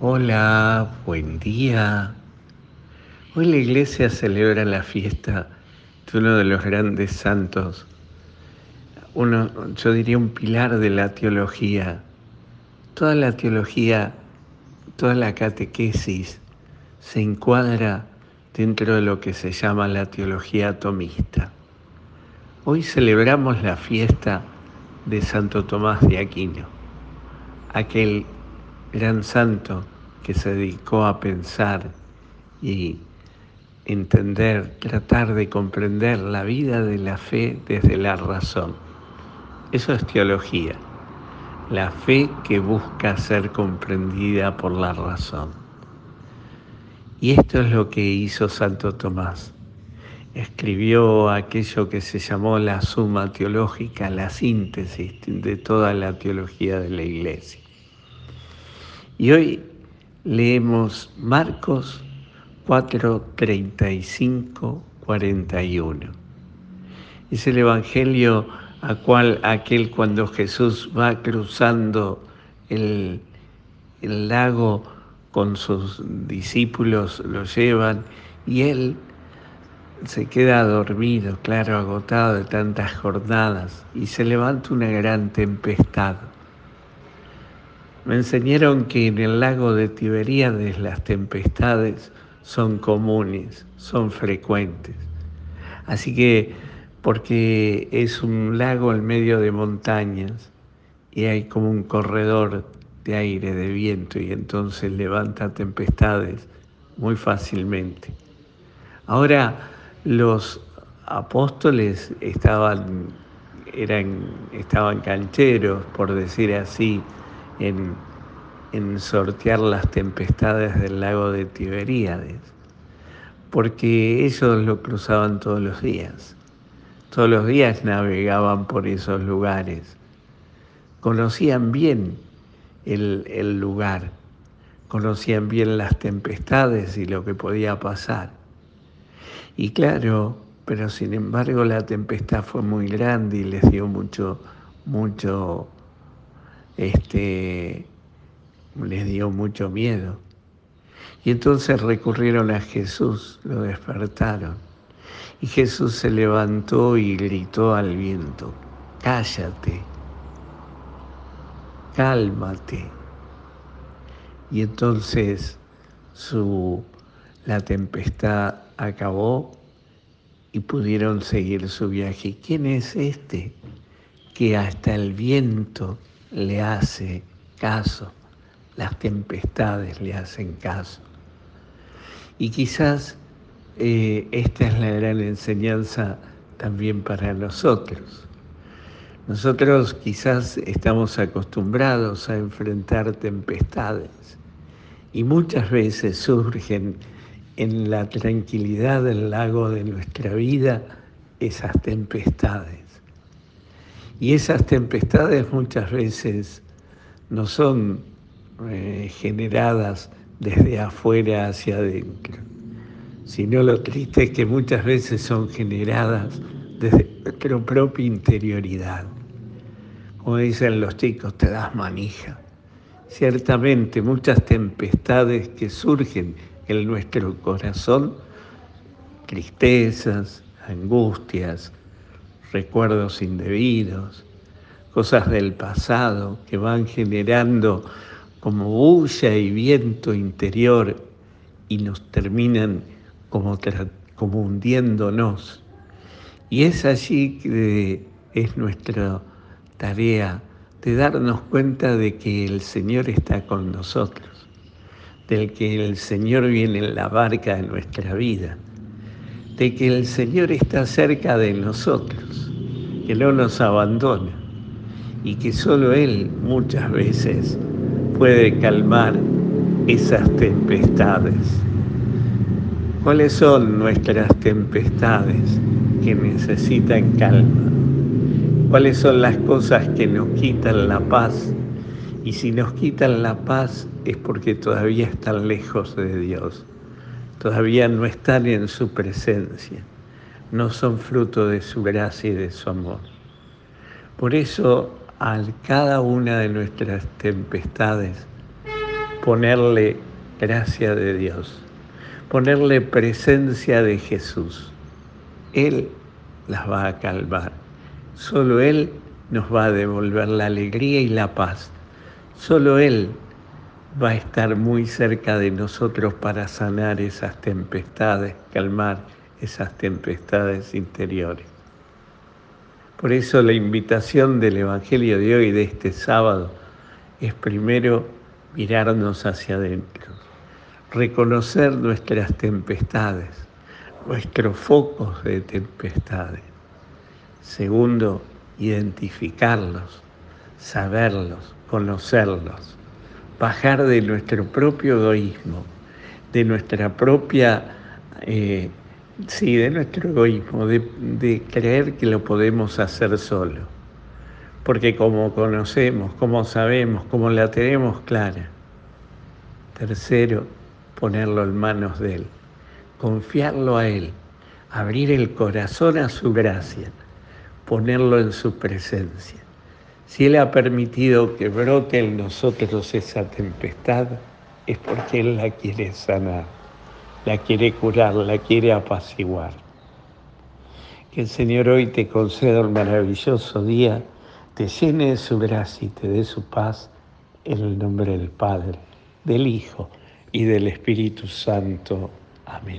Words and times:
Hola, 0.00 0.92
buen 1.06 1.40
día. 1.40 2.14
Hoy 3.34 3.46
la 3.46 3.56
iglesia 3.56 4.08
celebra 4.08 4.64
la 4.64 4.84
fiesta 4.84 5.48
de 6.06 6.18
uno 6.20 6.36
de 6.36 6.44
los 6.44 6.64
grandes 6.64 7.10
santos, 7.10 7.84
uno, 9.14 9.50
yo 9.74 9.92
diría 9.92 10.16
un 10.16 10.28
pilar 10.28 10.78
de 10.78 10.90
la 10.90 11.16
teología. 11.16 12.00
Toda 12.94 13.16
la 13.16 13.36
teología, 13.36 14.12
toda 14.94 15.16
la 15.16 15.34
catequesis 15.34 16.38
se 17.00 17.20
encuadra 17.20 18.06
dentro 18.54 18.94
de 18.94 19.02
lo 19.02 19.18
que 19.18 19.32
se 19.32 19.50
llama 19.50 19.88
la 19.88 20.06
teología 20.06 20.68
atomista. 20.68 21.50
Hoy 22.64 22.84
celebramos 22.84 23.64
la 23.64 23.74
fiesta 23.74 24.42
de 25.06 25.22
Santo 25.22 25.64
Tomás 25.64 26.00
de 26.06 26.18
Aquino, 26.18 26.66
aquel 27.74 28.24
gran 28.92 29.22
santo 29.22 29.84
que 30.22 30.34
se 30.34 30.54
dedicó 30.54 31.04
a 31.04 31.20
pensar 31.20 31.90
y 32.62 32.98
entender, 33.84 34.76
tratar 34.78 35.34
de 35.34 35.48
comprender 35.48 36.18
la 36.18 36.42
vida 36.42 36.82
de 36.82 36.98
la 36.98 37.16
fe 37.16 37.58
desde 37.66 37.96
la 37.96 38.16
razón. 38.16 38.76
Eso 39.72 39.92
es 39.92 40.06
teología, 40.06 40.74
la 41.70 41.90
fe 41.90 42.30
que 42.44 42.58
busca 42.58 43.16
ser 43.16 43.50
comprendida 43.52 44.56
por 44.56 44.72
la 44.72 44.92
razón. 44.92 45.50
Y 47.20 47.32
esto 47.32 47.60
es 47.60 47.70
lo 47.70 47.90
que 47.90 48.00
hizo 48.00 48.48
Santo 48.48 48.94
Tomás. 48.94 49.52
Escribió 50.34 51.30
aquello 51.30 51.88
que 51.88 52.00
se 52.00 52.18
llamó 52.18 52.58
la 52.58 52.80
suma 52.80 53.32
teológica, 53.32 54.08
la 54.08 54.30
síntesis 54.30 55.14
de 55.26 55.56
toda 55.56 55.94
la 55.94 56.18
teología 56.18 56.78
de 56.78 56.90
la 56.90 57.02
Iglesia. 57.02 57.67
Y 59.20 59.32
hoy 59.32 59.60
leemos 60.22 61.12
Marcos 61.18 62.00
4, 62.68 63.32
35, 63.34 64.80
41. 65.04 66.06
Es 67.32 67.48
el 67.48 67.58
Evangelio 67.58 68.46
a 68.80 68.94
cual 68.94 69.40
aquel 69.42 69.90
cuando 69.90 70.28
Jesús 70.28 70.88
va 70.96 71.20
cruzando 71.20 72.24
el, 72.68 73.20
el 74.02 74.28
lago 74.28 74.84
con 75.32 75.56
sus 75.56 76.00
discípulos, 76.28 77.20
lo 77.26 77.42
llevan 77.42 78.04
y 78.46 78.62
él 78.62 78.94
se 80.04 80.26
queda 80.26 80.62
dormido, 80.62 81.36
claro, 81.42 81.76
agotado 81.76 82.34
de 82.34 82.44
tantas 82.44 82.94
jornadas 82.94 83.84
y 83.96 84.06
se 84.06 84.24
levanta 84.24 84.74
una 84.74 84.90
gran 84.90 85.30
tempestad. 85.30 86.14
Me 88.08 88.14
enseñaron 88.14 88.86
que 88.86 89.08
en 89.08 89.18
el 89.18 89.38
lago 89.38 89.74
de 89.74 89.86
Tiberíades 89.86 90.78
las 90.78 91.04
tempestades 91.04 92.10
son 92.40 92.78
comunes, 92.78 93.66
son 93.76 94.10
frecuentes. 94.10 94.96
Así 95.84 96.14
que, 96.14 96.54
porque 97.02 97.86
es 97.92 98.22
un 98.22 98.56
lago 98.56 98.94
en 98.94 99.04
medio 99.04 99.40
de 99.40 99.52
montañas 99.52 100.50
y 101.12 101.26
hay 101.26 101.44
como 101.48 101.70
un 101.70 101.82
corredor 101.82 102.64
de 103.04 103.14
aire, 103.14 103.52
de 103.52 103.68
viento, 103.68 104.18
y 104.18 104.32
entonces 104.32 104.90
levanta 104.90 105.52
tempestades 105.52 106.48
muy 106.96 107.14
fácilmente. 107.14 108.10
Ahora, 109.06 109.54
los 110.04 110.62
apóstoles 111.04 112.14
estaban, 112.22 113.08
eran, 113.74 114.22
estaban 114.54 115.00
cancheros, 115.00 115.84
por 115.94 116.14
decir 116.14 116.54
así, 116.54 117.02
en, 117.58 117.96
sortear 118.98 119.58
las 119.58 119.90
tempestades 119.90 120.78
del 120.80 121.00
lago 121.00 121.32
de 121.32 121.44
Tiberíades, 121.44 122.40
porque 123.50 124.24
ellos 124.24 124.64
lo 124.64 124.82
cruzaban 124.82 125.40
todos 125.40 125.60
los 125.60 125.80
días. 125.82 126.36
Todos 127.14 127.30
los 127.30 127.46
días 127.46 127.84
navegaban 127.84 128.66
por 128.66 128.86
esos 128.86 129.22
lugares. 129.22 129.96
Conocían 131.00 131.72
bien 131.72 132.18
el, 132.84 133.24
el 133.28 133.58
lugar, 133.58 134.10
conocían 134.88 135.48
bien 135.48 135.78
las 135.78 135.98
tempestades 135.98 136.98
y 136.98 137.06
lo 137.06 137.24
que 137.24 137.34
podía 137.34 137.80
pasar. 137.80 138.30
Y 139.56 139.70
claro, 139.70 140.36
pero 140.66 140.90
sin 140.90 141.14
embargo 141.14 141.64
la 141.64 141.86
tempestad 141.86 142.44
fue 142.44 142.60
muy 142.60 142.88
grande 142.88 143.38
y 143.38 143.44
les 143.44 143.68
dio 143.70 143.86
mucho, 143.86 144.38
mucho 144.84 145.68
este, 146.78 147.84
les 148.80 149.04
dio 149.04 149.30
mucho 149.30 149.68
miedo. 149.68 150.18
Y 151.24 151.32
entonces 151.32 151.82
recurrieron 151.82 152.50
a 152.50 152.60
Jesús, 152.60 153.40
lo 153.44 153.62
despertaron. 153.62 154.56
Y 155.40 155.46
Jesús 155.46 155.96
se 155.96 156.10
levantó 156.10 156.96
y 156.96 157.16
gritó 157.16 157.74
al 157.74 157.96
viento, 157.96 158.54
cállate, 159.02 159.80
cálmate. 161.94 162.88
Y 164.50 164.62
entonces 164.62 165.58
su, 166.14 166.82
la 167.44 167.60
tempestad 167.60 168.54
acabó 168.76 169.52
y 170.52 170.60
pudieron 170.60 171.22
seguir 171.22 171.68
su 171.68 171.88
viaje. 171.88 172.36
¿Quién 172.44 172.66
es 172.66 172.96
este 172.96 173.52
que 174.34 174.56
hasta 174.56 174.94
el 174.94 175.12
viento 175.12 175.98
le 176.30 176.60
hace 176.60 177.22
caso, 177.58 178.12
las 178.76 178.98
tempestades 178.98 180.00
le 180.00 180.14
hacen 180.14 180.54
caso. 180.54 181.00
Y 182.38 182.50
quizás 182.50 183.16
eh, 183.78 184.28
esta 184.32 184.66
es 184.66 184.78
la 184.78 184.90
gran 184.90 185.20
enseñanza 185.20 186.18
también 186.56 187.02
para 187.02 187.32
nosotros. 187.34 188.26
Nosotros 189.26 189.94
quizás 189.94 190.56
estamos 190.58 191.18
acostumbrados 191.18 192.28
a 192.28 192.36
enfrentar 192.36 193.12
tempestades 193.12 194.38
y 195.12 195.24
muchas 195.24 195.70
veces 195.70 196.16
surgen 196.18 196.96
en 197.56 197.90
la 197.90 198.08
tranquilidad 198.08 199.02
del 199.02 199.30
lago 199.30 199.68
de 199.68 199.84
nuestra 199.84 200.32
vida 200.34 200.82
esas 201.40 201.72
tempestades. 201.82 202.87
Y 204.20 204.34
esas 204.34 204.66
tempestades 204.66 205.52
muchas 205.52 205.90
veces 205.92 206.62
no 207.30 207.46
son 207.46 208.00
eh, 208.68 209.08
generadas 209.12 210.10
desde 210.40 210.80
afuera 210.80 211.48
hacia 211.48 211.76
adentro, 211.76 212.36
sino 213.24 213.62
lo 213.62 213.80
triste 213.82 214.24
es 214.24 214.30
que 214.30 214.44
muchas 214.44 214.84
veces 214.84 215.22
son 215.22 215.48
generadas 215.48 216.40
desde 216.80 217.08
nuestra 217.24 217.58
propia 217.58 218.06
interioridad. 218.06 219.04
Como 220.16 220.38
dicen 220.38 220.80
los 220.80 220.96
chicos, 220.96 221.38
te 221.38 221.50
das 221.50 221.74
manija. 221.74 222.40
Ciertamente 223.08 224.02
muchas 224.02 224.44
tempestades 224.44 225.48
que 225.50 225.70
surgen 225.70 226.34
en 226.66 226.86
nuestro 226.86 227.34
corazón, 227.40 228.14
tristezas, 229.26 230.42
angustias, 230.66 231.72
recuerdos 232.52 233.22
indebidos, 233.22 234.24
cosas 234.92 235.30
del 235.30 235.52
pasado 235.52 236.38
que 236.48 236.56
van 236.56 236.86
generando 236.86 237.84
como 238.40 238.70
bulla 238.70 239.36
y 239.36 239.50
viento 239.50 240.14
interior 240.14 240.96
y 241.68 241.78
nos 241.78 242.00
terminan 242.10 242.82
como, 243.28 243.58
como 244.14 244.42
hundiéndonos. 244.42 245.62
Y 246.50 246.62
es 246.62 246.84
allí 246.84 247.38
que 247.38 248.06
es 248.32 248.56
nuestra 248.56 249.20
tarea 249.76 250.42
de 250.82 250.94
darnos 250.94 251.40
cuenta 251.42 251.96
de 251.96 252.16
que 252.16 252.46
el 252.46 252.60
Señor 252.60 253.08
está 253.10 253.44
con 253.46 253.72
nosotros, 253.72 254.48
del 255.28 255.52
que 255.52 255.84
el 255.84 255.96
Señor 255.96 256.46
viene 256.46 256.78
en 256.78 256.94
la 256.94 257.08
barca 257.08 257.56
de 257.56 257.62
nuestra 257.62 258.14
vida 258.14 258.56
de 259.58 259.74
que 259.74 259.88
el 259.88 260.06
Señor 260.06 260.52
está 260.52 260.86
cerca 260.86 261.36
de 261.36 261.52
nosotros, 261.52 262.48
que 263.06 263.14
no 263.16 263.32
nos 263.32 263.60
abandona 263.60 264.30
y 265.24 265.34
que 265.34 265.52
solo 265.52 265.92
Él 265.92 266.30
muchas 266.44 266.88
veces 266.92 267.58
puede 268.16 268.56
calmar 268.60 269.14
esas 269.88 270.30
tempestades. 270.36 271.60
¿Cuáles 273.02 273.32
son 273.32 273.80
nuestras 273.80 274.32
tempestades 274.36 275.60
que 276.04 276.14
necesitan 276.14 277.10
calma? 277.18 277.72
¿Cuáles 278.70 278.98
son 278.98 279.22
las 279.22 279.36
cosas 279.38 279.88
que 279.96 280.06
nos 280.06 280.28
quitan 280.40 280.88
la 280.88 281.00
paz? 281.00 281.52
Y 282.24 282.32
si 282.32 282.52
nos 282.52 282.72
quitan 282.74 283.24
la 283.24 283.36
paz 283.36 283.88
es 284.04 284.16
porque 284.18 284.54
todavía 284.54 285.06
están 285.06 285.48
lejos 285.48 285.96
de 285.96 286.16
Dios 286.20 286.64
todavía 287.38 287.88
no 287.88 288.04
están 288.04 288.46
en 288.46 288.68
su 288.68 288.88
presencia, 288.88 289.80
no 290.50 290.70
son 290.70 290.98
fruto 290.98 291.48
de 291.48 291.60
su 291.60 291.82
gracia 291.82 292.30
y 292.30 292.34
de 292.34 292.50
su 292.50 292.70
amor. 292.70 293.00
Por 294.16 294.34
eso, 294.34 294.92
a 295.20 295.40
cada 295.66 296.00
una 296.00 296.38
de 296.38 296.48
nuestras 296.48 297.06
tempestades, 297.18 298.26
ponerle 299.24 299.96
gracia 300.40 300.94
de 300.94 301.14
Dios, 301.14 301.60
ponerle 302.28 302.80
presencia 302.80 303.82
de 303.82 303.98
Jesús. 303.98 304.72
Él 305.52 305.88
las 306.48 306.68
va 306.68 306.86
a 306.86 306.98
calmar. 306.98 307.52
Solo 308.14 308.60
Él 308.60 308.90
nos 309.30 309.52
va 309.54 309.66
a 309.66 309.72
devolver 309.72 310.28
la 310.28 310.46
alegría 310.46 311.00
y 311.00 311.08
la 311.08 311.34
paz. 311.34 311.70
Solo 312.36 312.78
Él 312.78 313.10
va 314.00 314.10
a 314.10 314.14
estar 314.14 314.54
muy 314.54 314.86
cerca 314.86 315.38
de 315.38 315.50
nosotros 315.50 316.14
para 316.14 316.46
sanar 316.46 317.00
esas 317.00 317.40
tempestades, 317.40 318.34
calmar 318.52 318.98
esas 319.40 319.76
tempestades 319.76 320.74
interiores. 320.74 321.46
Por 323.00 323.12
eso 323.12 323.42
la 323.42 323.52
invitación 323.52 324.40
del 324.40 324.58
Evangelio 324.58 325.18
de 325.18 325.34
hoy, 325.34 325.50
de 325.50 325.62
este 325.62 325.92
sábado, 325.92 326.52
es 327.20 327.34
primero 327.34 328.06
mirarnos 328.54 329.26
hacia 329.26 329.56
adentro, 329.56 330.12
reconocer 330.92 331.72
nuestras 331.72 332.36
tempestades, 332.36 333.48
nuestros 334.06 334.56
focos 334.56 335.22
de 335.24 335.40
tempestades. 335.40 336.42
Segundo, 337.42 338.22
identificarlos, 338.58 340.02
saberlos, 340.58 341.54
conocerlos, 341.68 342.77
bajar 343.38 343.84
de 343.84 344.02
nuestro 344.02 344.44
propio 344.44 345.00
egoísmo, 345.00 345.64
de 346.32 346.44
nuestra 346.44 346.96
propia, 346.96 347.62
eh, 348.22 348.68
sí, 349.26 349.56
de 349.56 349.70
nuestro 349.70 350.10
egoísmo, 350.10 350.66
de, 350.66 350.80
de 350.98 351.42
creer 351.50 351.94
que 351.94 352.06
lo 352.06 352.24
podemos 352.24 352.78
hacer 352.78 353.16
solo. 353.18 353.60
Porque 354.64 354.96
como 354.96 355.34
conocemos, 355.34 356.12
como 356.14 356.44
sabemos, 356.44 357.04
como 357.06 357.30
la 357.30 357.50
tenemos 357.50 358.00
clara. 358.02 358.48
Tercero, 359.78 360.46
ponerlo 360.98 361.44
en 361.44 361.56
manos 361.56 361.98
de 362.00 362.16
Él, 362.16 362.26
confiarlo 362.98 363.76
a 363.76 363.86
Él, 363.86 364.10
abrir 364.70 365.10
el 365.12 365.32
corazón 365.32 365.96
a 365.96 366.08
su 366.08 366.32
gracia, 366.32 366.90
ponerlo 367.64 368.18
en 368.18 368.32
su 368.32 368.58
presencia. 368.58 369.47
Si 370.08 370.24
Él 370.24 370.36
ha 370.36 370.50
permitido 370.50 371.36
que 371.36 371.48
brote 371.50 371.98
en 371.98 372.16
nosotros 372.16 372.94
esa 372.94 373.28
tempestad, 373.28 374.06
es 374.66 374.78
porque 374.78 375.20
Él 375.20 375.36
la 375.36 375.50
quiere 375.50 375.92
sanar, 375.92 376.46
la 377.26 377.36
quiere 377.36 377.74
curar, 377.74 378.14
la 378.14 378.38
quiere 378.38 378.72
apaciguar. 378.72 379.52
Que 381.12 381.20
el 381.20 381.28
Señor 381.28 381.68
hoy 381.68 381.88
te 381.88 382.08
conceda 382.08 382.62
un 382.62 382.72
maravilloso 382.72 383.62
día, 383.62 384.02
te 384.54 384.66
llene 384.66 385.10
de 385.10 385.16
su 385.18 385.38
gracia 385.38 385.86
y 385.86 385.90
te 385.90 386.08
dé 386.08 386.24
su 386.24 386.42
paz 386.42 386.90
en 387.44 387.58
el 387.58 387.78
nombre 387.78 388.16
del 388.16 388.30
Padre, 388.30 388.78
del 389.24 389.46
Hijo 389.46 389.90
y 390.32 390.44
del 390.44 390.68
Espíritu 390.68 391.26
Santo. 391.26 392.10
Amén. 392.46 392.76